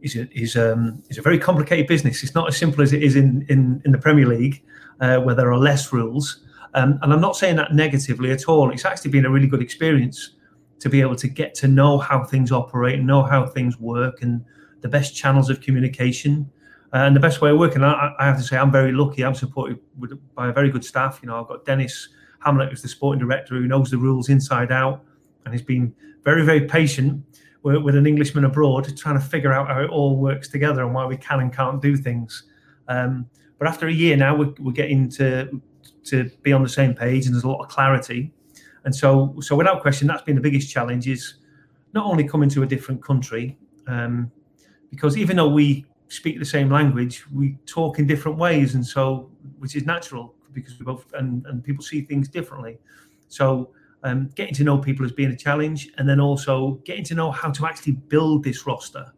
is 0.00 0.16
a, 0.16 0.28
is 0.38 0.56
um 0.56 1.02
is 1.08 1.18
a 1.18 1.22
very 1.22 1.38
complicated 1.38 1.86
business. 1.86 2.22
It's 2.22 2.34
not 2.34 2.48
as 2.48 2.56
simple 2.56 2.82
as 2.82 2.92
it 2.92 3.02
is 3.02 3.16
in 3.16 3.44
in, 3.48 3.82
in 3.84 3.92
the 3.92 3.98
Premier 3.98 4.26
League, 4.26 4.62
uh, 5.00 5.18
where 5.18 5.34
there 5.34 5.52
are 5.52 5.58
less 5.58 5.92
rules. 5.92 6.42
Um, 6.74 6.98
and 7.02 7.12
I'm 7.12 7.20
not 7.20 7.36
saying 7.36 7.56
that 7.56 7.72
negatively 7.72 8.30
at 8.32 8.48
all. 8.48 8.70
It's 8.70 8.84
actually 8.84 9.10
been 9.10 9.24
a 9.24 9.30
really 9.30 9.46
good 9.46 9.62
experience 9.62 10.32
to 10.80 10.90
be 10.90 11.00
able 11.00 11.16
to 11.16 11.28
get 11.28 11.54
to 11.54 11.68
know 11.68 11.98
how 11.98 12.24
things 12.24 12.52
operate, 12.52 13.00
know 13.00 13.22
how 13.22 13.46
things 13.46 13.78
work, 13.78 14.20
and 14.20 14.44
the 14.82 14.88
best 14.88 15.16
channels 15.16 15.48
of 15.48 15.60
communication. 15.60 16.50
Uh, 16.92 16.98
and 16.98 17.16
the 17.16 17.20
best 17.20 17.40
way 17.40 17.50
of 17.50 17.58
working, 17.58 17.82
I, 17.82 18.14
I, 18.18 18.26
have 18.26 18.36
to 18.36 18.42
say, 18.42 18.56
I'm 18.56 18.70
very 18.70 18.92
lucky. 18.92 19.24
I'm 19.24 19.34
supported 19.34 19.78
with, 19.98 20.12
by 20.34 20.48
a 20.48 20.52
very 20.52 20.70
good 20.70 20.84
staff. 20.84 21.18
You 21.22 21.28
know, 21.28 21.40
I've 21.40 21.48
got 21.48 21.64
Denis 21.64 22.08
Hamlett, 22.44 22.68
who's 22.70 22.82
the 22.82 22.88
sporting 22.88 23.18
director, 23.18 23.54
who 23.54 23.66
knows 23.66 23.90
the 23.90 23.98
rules 23.98 24.28
inside 24.28 24.70
out, 24.70 25.02
and 25.44 25.52
he's 25.54 25.62
been 25.64 25.94
very, 26.24 26.44
very 26.44 26.62
patient 26.62 27.24
with 27.66 27.96
an 27.96 28.06
Englishman 28.06 28.44
abroad, 28.44 28.96
trying 28.96 29.18
to 29.18 29.24
figure 29.24 29.52
out 29.52 29.66
how 29.66 29.80
it 29.80 29.90
all 29.90 30.16
works 30.16 30.48
together 30.48 30.82
and 30.82 30.94
why 30.94 31.04
we 31.04 31.16
can 31.16 31.40
and 31.40 31.52
can't 31.52 31.82
do 31.82 31.96
things. 31.96 32.44
Um, 32.86 33.28
but 33.58 33.66
after 33.66 33.88
a 33.88 33.92
year 33.92 34.16
now, 34.16 34.36
we're, 34.36 34.54
we're, 34.60 34.72
getting 34.72 35.08
to 35.10 35.60
to 36.04 36.30
be 36.42 36.52
on 36.52 36.62
the 36.62 36.68
same 36.68 36.94
page, 36.94 37.26
and 37.26 37.34
there's 37.34 37.44
a 37.44 37.48
lot 37.48 37.60
of 37.60 37.68
clarity. 37.68 38.32
And 38.84 38.94
so, 38.94 39.34
so 39.40 39.56
without 39.56 39.82
question, 39.82 40.06
that's 40.06 40.22
been 40.22 40.36
the 40.36 40.40
biggest 40.40 40.70
challenge: 40.70 41.08
is 41.08 41.34
not 41.92 42.06
only 42.06 42.28
coming 42.28 42.48
to 42.50 42.62
a 42.62 42.66
different 42.66 43.02
country, 43.02 43.58
um, 43.88 44.30
because 44.90 45.16
even 45.16 45.36
though 45.36 45.48
we 45.48 45.84
speak 46.08 46.38
the 46.38 46.44
same 46.44 46.70
language, 46.70 47.24
we 47.32 47.58
talk 47.66 47.98
in 47.98 48.06
different 48.06 48.38
ways, 48.38 48.76
and 48.76 48.86
so 48.86 49.28
which 49.58 49.74
is 49.74 49.84
natural 49.86 50.34
because 50.52 50.78
we 50.78 50.84
both 50.84 51.04
and, 51.14 51.44
and 51.46 51.64
people 51.64 51.82
see 51.82 52.02
things 52.02 52.28
differently. 52.28 52.78
So 53.28 53.72
um, 54.06 54.28
getting 54.36 54.54
to 54.54 54.64
know 54.64 54.78
people 54.78 55.04
has 55.04 55.12
been 55.12 55.32
a 55.32 55.36
challenge, 55.36 55.90
and 55.98 56.08
then 56.08 56.20
also 56.20 56.80
getting 56.84 57.04
to 57.04 57.14
know 57.14 57.32
how 57.32 57.50
to 57.50 57.66
actually 57.66 57.94
build 57.94 58.44
this 58.44 58.66
roster 58.66 59.12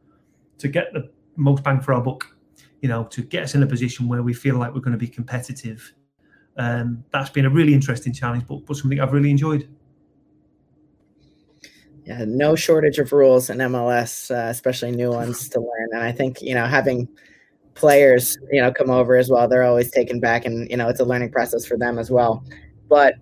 to 0.57 0.68
get 0.68 0.92
the 0.94 1.11
most 1.37 1.62
bang 1.62 1.81
for 1.81 1.92
our 1.92 2.01
buck. 2.01 2.35
You 2.81 2.88
know, 2.88 3.05
to 3.05 3.22
get 3.22 3.42
us 3.42 3.55
in 3.55 3.62
a 3.62 3.66
position 3.66 4.09
where 4.09 4.22
we 4.22 4.33
feel 4.33 4.57
like 4.57 4.72
we're 4.72 4.81
going 4.81 4.92
to 4.92 4.98
be 4.98 5.09
competitive. 5.09 5.92
Um, 6.57 7.05
that's 7.12 7.31
been 7.31 7.44
a 7.44 7.51
really 7.51 7.74
interesting 7.74 8.12
challenge, 8.12 8.46
but, 8.46 8.64
but 8.66 8.77
something 8.77 8.98
I've 8.98 9.12
really 9.12 9.31
enjoyed. 9.31 9.68
Yeah, 12.05 12.24
no 12.27 12.57
shortage 12.57 12.98
of 12.98 13.12
rules 13.12 13.51
in 13.51 13.59
MLS, 13.59 14.31
uh, 14.31 14.48
especially 14.48 14.92
new 14.92 15.11
ones 15.11 15.48
to 15.51 15.61
learn. 15.61 15.88
And 15.92 16.03
I 16.03 16.12
think 16.12 16.40
you 16.40 16.55
know 16.55 16.64
having 16.64 17.09
players 17.74 18.38
you 18.51 18.62
know 18.62 18.72
come 18.72 18.88
over 18.88 19.16
as 19.16 19.29
well, 19.29 19.48
they're 19.48 19.64
always 19.64 19.90
taken 19.90 20.18
back, 20.18 20.46
and 20.46 20.70
you 20.70 20.79
know 20.79 20.88
it's 20.88 21.01
a 21.01 21.05
learning 21.05 21.31
process 21.31 21.66
for 21.66 21.77
them 21.77 21.98
as 21.98 22.11
well. 22.11 22.42
But 22.88 23.16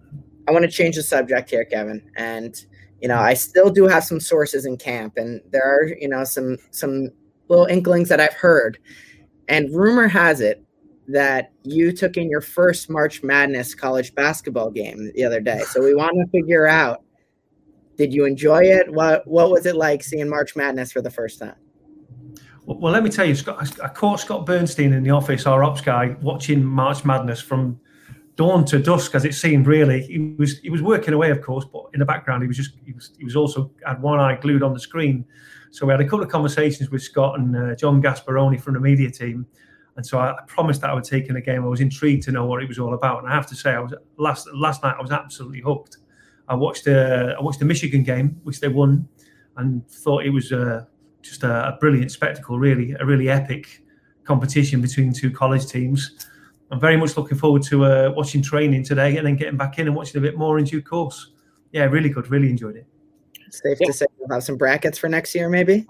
I 0.48 0.52
want 0.52 0.64
to 0.64 0.70
change 0.70 0.96
the 0.96 1.02
subject 1.02 1.50
here, 1.50 1.64
Kevin. 1.64 2.02
And 2.16 2.56
you 3.00 3.09
know, 3.09 3.18
I 3.18 3.35
still 3.35 3.70
do 3.70 3.87
have 3.87 4.04
some 4.04 4.20
sources 4.20 4.64
in 4.64 4.76
camp, 4.76 5.16
and 5.16 5.40
there 5.50 5.64
are 5.64 5.87
you 5.87 6.09
know 6.09 6.24
some 6.24 6.56
some 6.70 7.11
little 7.48 7.66
inklings 7.66 8.09
that 8.09 8.20
I've 8.20 8.35
heard. 8.35 8.78
And 9.48 9.72
rumor 9.74 10.09
has 10.09 10.40
it 10.40 10.64
that 11.09 11.52
you 11.62 11.92
took 11.92 12.16
in 12.16 12.28
your 12.28 12.40
first 12.40 12.90
March 12.90 13.22
Madness 13.22 13.74
college 13.74 14.14
basketball 14.14 14.70
game 14.70 15.12
the 15.14 15.24
other 15.24 15.40
day. 15.40 15.61
So 15.70 15.82
we 15.82 15.94
want 15.94 16.16
to 16.16 16.26
figure 16.32 16.66
out 16.66 17.04
did 17.96 18.12
you 18.12 18.24
enjoy 18.24 18.64
it? 18.64 18.92
What 18.92 19.26
what 19.26 19.50
was 19.50 19.66
it 19.66 19.76
like 19.76 20.02
seeing 20.02 20.28
March 20.28 20.56
Madness 20.56 20.92
for 20.92 21.00
the 21.00 21.11
first 21.11 21.38
time? 21.38 21.56
Well, 22.66 22.92
let 22.92 23.04
me 23.04 23.11
tell 23.11 23.24
you, 23.24 23.37
Scott, 23.37 23.78
I 23.80 23.88
caught 23.88 24.18
Scott 24.18 24.44
Bernstein 24.44 24.92
in 24.92 25.04
the 25.04 25.11
office, 25.11 25.46
our 25.46 25.62
ops 25.62 25.80
guy, 25.80 26.16
watching 26.20 26.64
March 26.64 27.04
Madness 27.04 27.40
from 27.40 27.78
dawn 28.37 28.64
to 28.66 28.79
dusk, 28.79 29.14
as 29.14 29.25
it 29.25 29.35
seemed. 29.35 29.66
Really, 29.66 30.03
he 30.03 30.35
was 30.38 30.59
he 30.59 30.70
was 30.70 30.83
working 30.83 31.14
away, 31.14 31.31
of 31.31 31.42
course, 31.42 31.64
but 31.64 31.87
in 31.94 32.01
the 32.01 32.07
background, 32.07 32.42
he 32.42 32.46
was 32.46 32.57
just 32.57 32.72
he 32.85 32.92
was 32.92 33.12
he 33.18 33.25
was 33.25 33.35
also 33.35 33.70
had 33.85 34.01
one 34.01 34.20
eye 34.20 34.37
glued 34.37 34.62
on 34.62 34.72
the 34.72 34.81
screen. 34.81 35.25
So 35.70 35.87
we 35.87 35.92
had 35.92 36.01
a 36.01 36.05
couple 36.05 36.22
of 36.22 36.31
conversations 36.31 36.90
with 36.90 37.03
Scott 37.03 37.38
and 37.38 37.57
uh, 37.57 37.75
John 37.75 38.01
Gasparoni 38.01 38.61
from 38.61 38.75
the 38.75 38.81
media 38.81 39.11
team, 39.11 39.46
and 39.96 40.07
so 40.07 40.18
I, 40.18 40.33
I, 40.33 40.42
promised 40.46 40.83
that 40.83 40.90
I 40.90 40.94
would 40.94 41.05
take 41.05 41.29
in 41.29 41.35
the 41.35 41.40
game. 41.40 41.64
I 41.64 41.66
was 41.66 41.81
intrigued 41.81 42.22
to 42.25 42.33
know 42.33 42.46
what 42.46 42.62
it 42.62 42.68
was 42.68 42.79
all 42.79 42.94
about, 42.94 43.22
and 43.22 43.29
I 43.29 43.35
have 43.35 43.46
to 43.49 43.57
say, 43.57 43.70
I 43.70 43.81
was 43.81 43.92
last 44.18 44.49
last 44.55 44.83
night 44.83 44.94
I 44.99 45.03
was 45.03 45.12
absolutely 45.12 45.61
hooked. 45.61 45.99
I 46.49 46.55
watched 46.55 46.85
the 46.85 47.35
I 47.38 47.42
watched 47.42 47.59
the 47.59 47.64
Michigan 47.64 48.03
game, 48.03 48.40
which 48.44 48.61
they 48.61 48.68
won, 48.68 49.09
and 49.57 49.88
thought 49.88 50.25
it 50.25 50.31
was 50.31 50.53
uh, 50.53 50.85
just 51.22 51.42
a, 51.42 51.68
a, 51.68 51.79
brilliant 51.81 52.12
spectacle. 52.12 52.59
Really, 52.59 52.94
a 53.01 53.05
really 53.05 53.29
epic 53.29 53.83
competition 54.25 54.81
between 54.81 55.12
two 55.12 55.31
college 55.31 55.66
teams. 55.66 56.27
I'm 56.70 56.81
very 56.81 56.96
much 56.96 57.16
looking 57.16 57.38
forward 57.38 57.62
to 57.64 57.85
uh, 57.85 58.12
watching 58.16 58.42
training 58.42 58.85
today, 58.85 59.16
and 59.16 59.26
then 59.26 59.37
getting 59.37 59.57
back 59.57 59.79
in 59.79 59.87
and 59.87 59.94
watching 59.94 60.18
a 60.18 60.20
bit 60.20 60.37
more 60.37 60.59
in 60.59 60.64
due 60.64 60.83
course. 60.83 61.31
Yeah, 61.72 61.85
really 61.85 62.09
good. 62.09 62.29
Really 62.31 62.50
enjoyed 62.50 62.76
it. 62.76 62.87
Safe 63.50 63.79
yeah. 63.81 63.87
to 63.87 63.92
say 63.92 64.07
we'll 64.18 64.35
have 64.35 64.42
some 64.42 64.57
brackets 64.57 64.98
for 64.98 65.09
next 65.09 65.35
year, 65.35 65.48
maybe. 65.48 65.87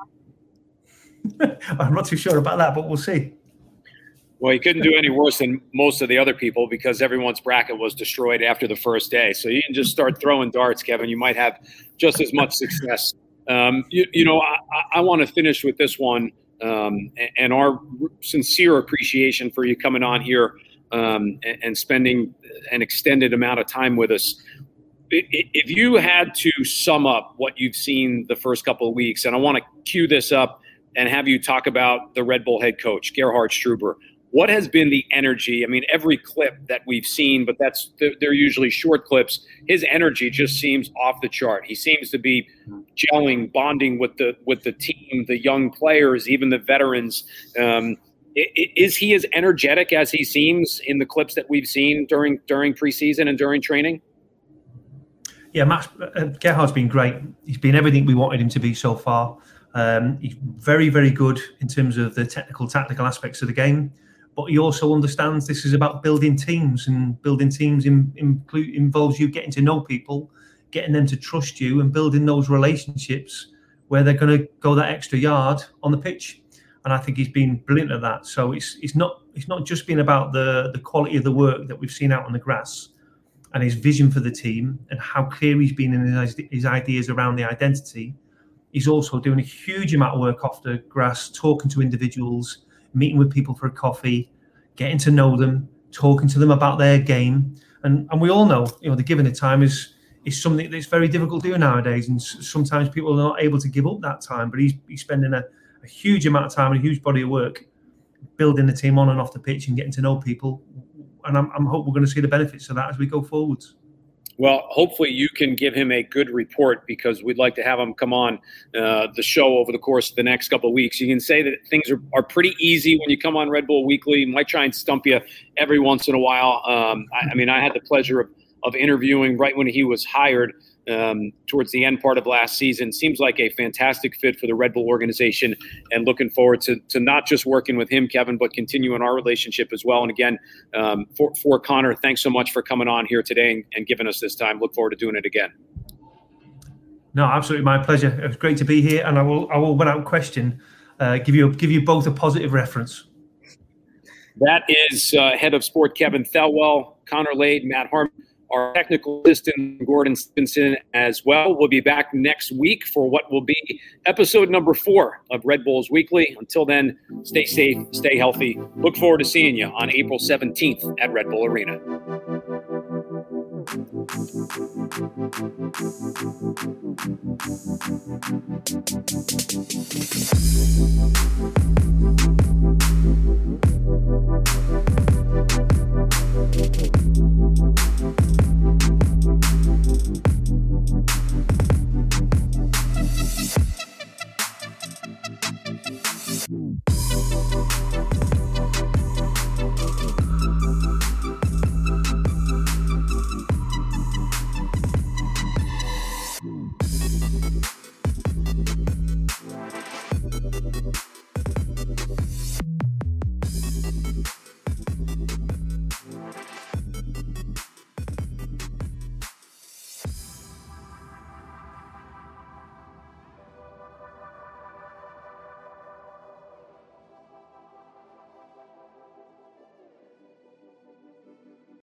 I'm 1.79 1.95
not 1.95 2.07
too 2.07 2.17
sure 2.17 2.39
about 2.39 2.59
that, 2.59 2.75
but 2.75 2.89
we'll 2.89 2.99
see. 2.99 3.33
Well, 4.39 4.53
you 4.53 4.61
couldn't 4.61 4.83
do 4.83 4.95
any 4.95 5.09
worse 5.09 5.39
than 5.39 5.62
most 5.73 6.03
of 6.03 6.11
the 6.11 6.19
other 6.19 6.35
people 6.35 6.69
because 6.69 7.01
everyone's 7.01 7.41
bracket 7.41 7.79
was 7.79 7.95
destroyed 7.95 8.43
after 8.43 8.69
the 8.69 8.77
first 8.77 9.11
day. 9.11 9.33
So 9.33 9.49
you 9.49 9.62
can 9.65 9.75
just 9.75 9.91
start 9.91 10.21
throwing 10.21 10.51
darts, 10.51 10.83
Kevin. 10.83 11.09
You 11.09 11.17
might 11.17 11.37
have 11.37 11.59
just 11.97 12.21
as 12.21 12.35
much 12.35 12.53
success. 12.53 13.15
Um, 13.49 13.85
you, 13.89 14.07
you, 14.12 14.25
know, 14.27 14.41
I, 14.41 14.57
I 14.97 15.01
want 15.01 15.27
to 15.27 15.27
finish 15.27 15.65
with 15.65 15.79
this 15.79 15.99
one 15.99 16.33
um, 16.62 17.11
and 17.39 17.53
our 17.53 17.81
sincere 18.21 18.77
appreciation 18.77 19.51
for 19.51 19.65
you 19.65 19.75
coming 19.75 20.03
on 20.03 20.21
here 20.21 20.55
um, 20.97 21.39
and, 21.45 21.59
and 21.63 21.79
spending 21.79 22.35
an 22.73 22.83
extended 22.83 23.33
amount 23.33 23.61
of 23.61 23.67
time 23.67 23.97
with 23.97 24.11
us. 24.11 24.41
If 25.11 25.71
you 25.71 25.97
had 25.97 26.35
to 26.37 26.65
sum 26.65 27.07
up 27.07 27.35
what 27.37 27.55
you've 27.57 27.77
seen 27.77 28.27
the 28.29 28.35
first 28.35 28.65
couple 28.65 28.89
of 28.89 28.95
weeks, 28.95 29.25
and 29.25 29.37
I 29.37 29.39
want 29.39 29.59
to 29.59 29.83
cue 29.85 30.09
this 30.09 30.33
up 30.33 30.61
and 30.97 31.09
have 31.09 31.29
you 31.29 31.41
talk 31.41 31.67
about 31.67 32.15
the 32.15 32.25
Red 32.25 32.45
Bull 32.45 32.61
head 32.61 32.81
coach, 32.81 33.15
Gerhard 33.15 33.51
Struber 33.51 33.95
what 34.37 34.51
has 34.51 34.69
been 34.69 34.91
the 34.91 35.07
energy? 35.13 35.65
I 35.65 35.67
mean, 35.67 35.85
every 35.91 36.19
clip 36.19 36.59
that 36.69 36.83
we've 36.87 37.07
seen, 37.07 37.47
but 37.47 37.57
that's 37.59 37.91
they're 38.21 38.35
usually 38.35 38.69
short 38.69 39.07
clips. 39.07 39.41
His 39.67 39.83
energy 39.89 40.29
just 40.29 40.61
seems 40.61 40.91
off 41.03 41.23
the 41.23 41.29
chart. 41.31 41.65
He 41.65 41.75
seems 41.75 42.11
to 42.11 42.19
be 42.19 42.47
gelling, 42.97 43.51
bonding 43.51 43.99
with 43.99 44.17
the 44.19 44.37
with 44.45 44.63
the 44.63 44.73
team, 44.73 45.25
the 45.27 45.43
young 45.43 45.71
players, 45.71 46.29
even 46.29 46.51
the 46.51 46.59
veterans. 46.59 47.25
Um, 47.59 47.97
is 48.37 48.96
he 48.96 49.14
as 49.14 49.25
energetic 49.33 49.92
as 49.92 50.11
he 50.11 50.22
seems 50.25 50.81
in 50.85 50.99
the 50.99 51.07
clips 51.07 51.35
that 51.35 51.49
we've 51.49 51.66
seen 51.66 52.07
during 52.07 52.38
during 52.46 52.75
preseason 52.75 53.29
and 53.29 53.38
during 53.38 53.62
training? 53.62 54.03
Yeah, 55.53 55.64
Max 55.64 55.88
uh, 56.01 56.25
Gerhard's 56.40 56.72
been 56.72 56.88
great. 56.88 57.14
He's 57.46 57.59
been 57.59 57.75
everything 57.75 58.05
we 58.05 58.14
wanted 58.14 58.40
him 58.40 58.49
to 58.51 58.61
be 58.61 58.75
so 58.75 58.94
far. 58.94 59.38
Um, 59.75 60.18
he's 60.18 60.37
very, 60.40 60.90
very 60.90 61.11
good 61.11 61.40
in 61.61 61.68
terms 61.68 61.96
of 61.96 62.14
the 62.14 62.27
technical, 62.27 62.68
tactical 62.68 63.07
aspects 63.07 63.42
of 63.42 63.49
the 63.49 63.55
game 63.55 63.92
but 64.37 64.51
he 64.51 64.59
also 64.59 64.94
understands 64.94 65.46
this 65.46 65.64
is 65.64 65.72
about 65.72 66.03
building 66.03 66.37
teams, 66.37 66.87
and 66.87 67.20
building 67.22 67.49
teams 67.49 67.87
in, 67.87 68.12
include, 68.16 68.75
involves 68.75 69.18
you 69.18 69.29
getting 69.29 69.51
to 69.53 69.62
know 69.62 69.81
people, 69.81 70.31
getting 70.70 70.92
them 70.92 71.07
to 71.07 71.16
trust 71.16 71.59
you, 71.59 71.81
and 71.81 71.90
building 71.90 72.27
those 72.27 72.51
relationships 72.51 73.49
where 73.88 74.03
they're 74.03 74.14
going 74.14 74.38
to 74.38 74.46
go 74.61 74.75
that 74.75 74.90
extra 74.90 75.18
yard 75.18 75.62
on 75.83 75.90
the 75.90 75.96
pitch. 75.96 76.42
And 76.87 76.94
I 76.94 76.99
think 76.99 77.18
he's 77.18 77.29
been 77.29 77.57
brilliant 77.57 77.90
at 77.90 78.01
that. 78.01 78.27
So 78.27 78.53
it's 78.53 78.79
it's 78.81 78.94
not 78.94 79.20
it's 79.35 79.49
not 79.49 79.66
just 79.66 79.87
been 79.87 79.99
about 79.99 80.33
the 80.33 80.70
the 80.72 80.79
quality 80.79 81.16
of 81.16 81.25
the 81.25 81.33
work 81.33 81.66
that 81.68 81.79
we've 81.79 81.90
seen 81.90 82.12
out 82.12 82.25
on 82.25 82.33
the 82.33 82.38
grass, 82.38 82.90
and 83.53 83.62
his 83.62 83.75
vision 83.75 84.11
for 84.11 84.20
the 84.20 84.31
team, 84.31 84.79
and 84.90 85.01
how 85.01 85.25
clear 85.25 85.61
he's 85.61 85.72
been 85.72 85.92
in 85.92 86.07
his, 86.07 86.40
his 86.51 86.64
ideas 86.64 87.11
around 87.11 87.37
the 87.37 87.44
identity. 87.44 88.14
He's 88.72 88.87
also 88.87 89.18
doing 89.18 89.40
a 89.40 89.42
huge 89.42 89.94
amount 89.94 90.14
of 90.14 90.20
work 90.20 90.44
off 90.44 90.62
the 90.62 90.79
grass, 90.88 91.29
talking 91.29 91.68
to 91.72 91.83
individuals 91.83 92.66
meeting 92.94 93.18
with 93.18 93.33
people 93.33 93.55
for 93.55 93.66
a 93.66 93.70
coffee, 93.70 94.31
getting 94.77 94.99
to 94.99 95.11
know 95.11 95.37
them, 95.37 95.68
talking 95.90 96.29
to 96.29 96.38
them 96.38 96.51
about 96.51 96.79
their 96.79 96.99
game. 96.99 97.55
And, 97.83 98.09
and 98.11 98.20
we 98.20 98.31
all 98.31 98.46
know, 98.46 98.66
you 98.81 98.90
know, 98.90 98.96
the 98.96 99.03
giving 99.03 99.27
of 99.27 99.35
time 99.35 99.62
is 99.62 99.94
is 100.25 100.42
something 100.42 100.70
that's 100.70 100.87
very 100.87 101.07
difficult 101.09 101.42
to 101.44 101.51
do 101.51 101.59
nowadays. 101.59 102.09
And 102.09 102.20
sometimes 102.20 102.88
people 102.88 103.12
are 103.12 103.29
not 103.29 103.40
able 103.40 103.61
to 103.61 103.68
give 103.68 103.87
up 103.87 104.01
that 104.01 104.20
time. 104.20 104.51
But 104.51 104.59
he's, 104.59 104.75
he's 104.88 105.01
spending 105.01 105.33
a, 105.33 105.44
a 105.83 105.87
huge 105.87 106.27
amount 106.27 106.47
of 106.47 106.55
time 106.55 106.73
and 106.73 106.81
a 106.81 106.83
huge 106.83 107.03
body 107.03 107.23
of 107.23 107.29
work 107.29 107.65
building 108.37 108.67
the 108.67 108.73
team 108.73 108.99
on 108.99 109.09
and 109.09 109.21
off 109.21 109.33
the 109.33 109.39
pitch 109.39 109.69
and 109.69 109.77
getting 109.77 109.93
to 109.93 110.01
know 110.01 110.17
people. 110.17 110.62
And 111.25 111.37
I'm, 111.37 111.51
I'm 111.57 111.67
hope 111.67 111.87
we're 111.87 111.93
going 111.93 112.05
to 112.05 112.11
see 112.11 112.21
the 112.21 112.29
benefits 112.29 112.69
of 112.69 112.77
that 112.77 112.91
as 112.91 112.99
we 112.99 113.07
go 113.07 113.23
forwards. 113.23 113.75
Well, 114.39 114.65
hopefully 114.69 115.11
you 115.11 115.31
can 115.31 115.55
give 115.55 115.75
him 115.75 115.91
a 115.91 116.03
good 116.03 116.29
report 116.29 116.87
because 116.87 117.23
we'd 117.23 117.39
like 117.39 117.55
to 117.55 117.62
have 117.62 117.79
him 117.79 117.95
come 117.95 118.12
on 118.12 118.39
uh, 118.79 119.07
the 119.15 119.23
show 119.23 119.57
over 119.57 119.73
the 119.73 119.79
course 119.79 120.11
of 120.11 120.17
the 120.17 120.23
next 120.23 120.49
couple 120.49 120.69
of 120.69 120.75
weeks. 120.75 121.01
You 121.01 121.09
can 121.09 121.21
say 121.21 121.43
that 121.43 121.55
things 121.71 121.91
are, 121.91 122.01
are 122.15 122.23
pretty 122.23 122.55
easy 122.61 122.99
when 122.99 123.09
you 123.09 123.17
come 123.17 123.35
on 123.35 123.49
Red 123.49 123.67
Bull 123.67 123.87
Weekly. 123.87 124.27
Might 124.27 124.47
try 124.47 124.65
and 124.65 124.75
stump 124.75 125.07
you 125.07 125.21
every 125.57 125.79
once 125.79 126.07
in 126.07 126.15
a 126.15 126.19
while. 126.19 126.62
Um, 126.67 127.07
I, 127.15 127.31
I, 127.31 127.35
mean, 127.35 127.49
I 127.49 127.62
had 127.62 127.73
the 127.73 127.81
pleasure 127.81 128.21
of, 128.21 128.29
of 128.62 128.77
interviewing 128.77 129.39
right 129.39 129.57
when 129.57 129.67
he 129.67 129.85
was 129.85 130.05
hired 130.05 130.53
um, 130.88 131.33
towards 131.46 131.72
the 131.72 131.85
end 131.85 132.01
part 132.01 132.18
of 132.18 132.27
last 132.27 132.57
season. 132.57 132.92
Seems 132.92 133.18
like 133.18 133.40
a 133.40 133.49
fantastic 133.51 134.16
fit 134.16 134.38
for 134.38 134.46
the 134.46 134.55
Red 134.55 134.72
Bull 134.72 134.87
organization, 134.87 135.55
and 135.90 136.07
looking 136.07 136.31
forward 136.31 136.61
to, 136.62 136.77
to 136.88 137.01
not 137.01 137.27
just 137.27 137.46
working 137.46 137.77
with 137.77 137.90
him, 137.90 138.09
Kevin, 138.09 138.37
but 138.37 138.53
continuing 138.53 139.03
our 139.03 139.14
relationship 139.14 139.72
as 139.72 139.85
well. 139.85 140.03
And 140.03 140.11
again, 140.11 140.38
um, 140.75 141.07
for, 141.16 141.33
for 141.42 141.59
Connor, 141.59 141.94
thanks 141.94 142.22
so 142.22 142.31
much 142.31 142.53
for 142.53 142.62
coming 142.62 142.88
on 142.88 143.07
here 143.07 143.22
today 143.22 143.53
and, 143.53 143.64
and 143.75 143.87
giving 143.87 144.07
us 144.07 144.20
this 144.20 144.35
time. 144.35 144.61
Look 144.61 144.75
forward 144.75 144.90
to 144.90 144.96
doing 144.96 145.16
it 145.16 145.27
again. 145.27 145.53
No, 147.14 147.25
absolutely 147.25 147.64
my 147.64 147.83
pleasure. 147.83 148.09
It 148.22 148.27
was 148.27 148.37
great 148.37 148.59
to 148.59 148.64
be 148.64 148.83
here, 148.83 149.05
and 149.05 149.18
I 149.18 149.22
will, 149.22 149.51
I 149.51 149.57
will, 149.57 149.77
without 149.77 150.05
question, 150.05 150.61
uh, 151.01 151.18
give 151.18 151.35
you 151.35 151.53
give 151.55 151.70
you 151.70 151.85
both 151.85 152.07
a 152.07 152.11
positive 152.11 152.53
reference. 152.53 153.05
That 154.38 154.64
is 154.90 155.14
uh, 155.18 155.31
head 155.38 155.55
of 155.55 155.64
sport 155.64 155.96
Kevin 155.96 156.25
Thelwell, 156.25 156.96
Connor 157.07 157.35
Lade, 157.35 157.64
Matt 157.64 157.88
Harmon 157.88 158.12
our 158.53 158.73
technical 158.75 159.23
assistant 159.25 159.85
Gordon 159.87 160.17
Stinson 160.17 160.77
as 160.95 161.25
well. 161.25 161.57
We'll 161.57 161.69
be 161.69 161.81
back 161.81 162.13
next 162.15 162.53
week 162.53 162.87
for 162.87 163.09
what 163.09 163.31
will 163.31 163.41
be 163.41 163.81
episode 164.07 164.51
number 164.51 164.75
four 164.75 165.21
of 165.31 165.45
Red 165.45 165.65
Bulls 165.65 165.91
Weekly. 165.91 166.37
Until 166.39 166.65
then, 166.65 166.99
stay 167.23 167.45
safe, 167.45 167.79
stay 167.93 168.17
healthy. 168.17 168.59
Look 168.77 168.97
forward 168.97 169.19
to 169.19 169.25
seeing 169.25 169.57
you 169.57 169.67
on 169.67 169.91
April 169.91 170.19
17th 170.19 170.97
at 171.01 171.13
Red 171.13 171.29
Bull 171.29 171.45
Arena. 171.45 171.81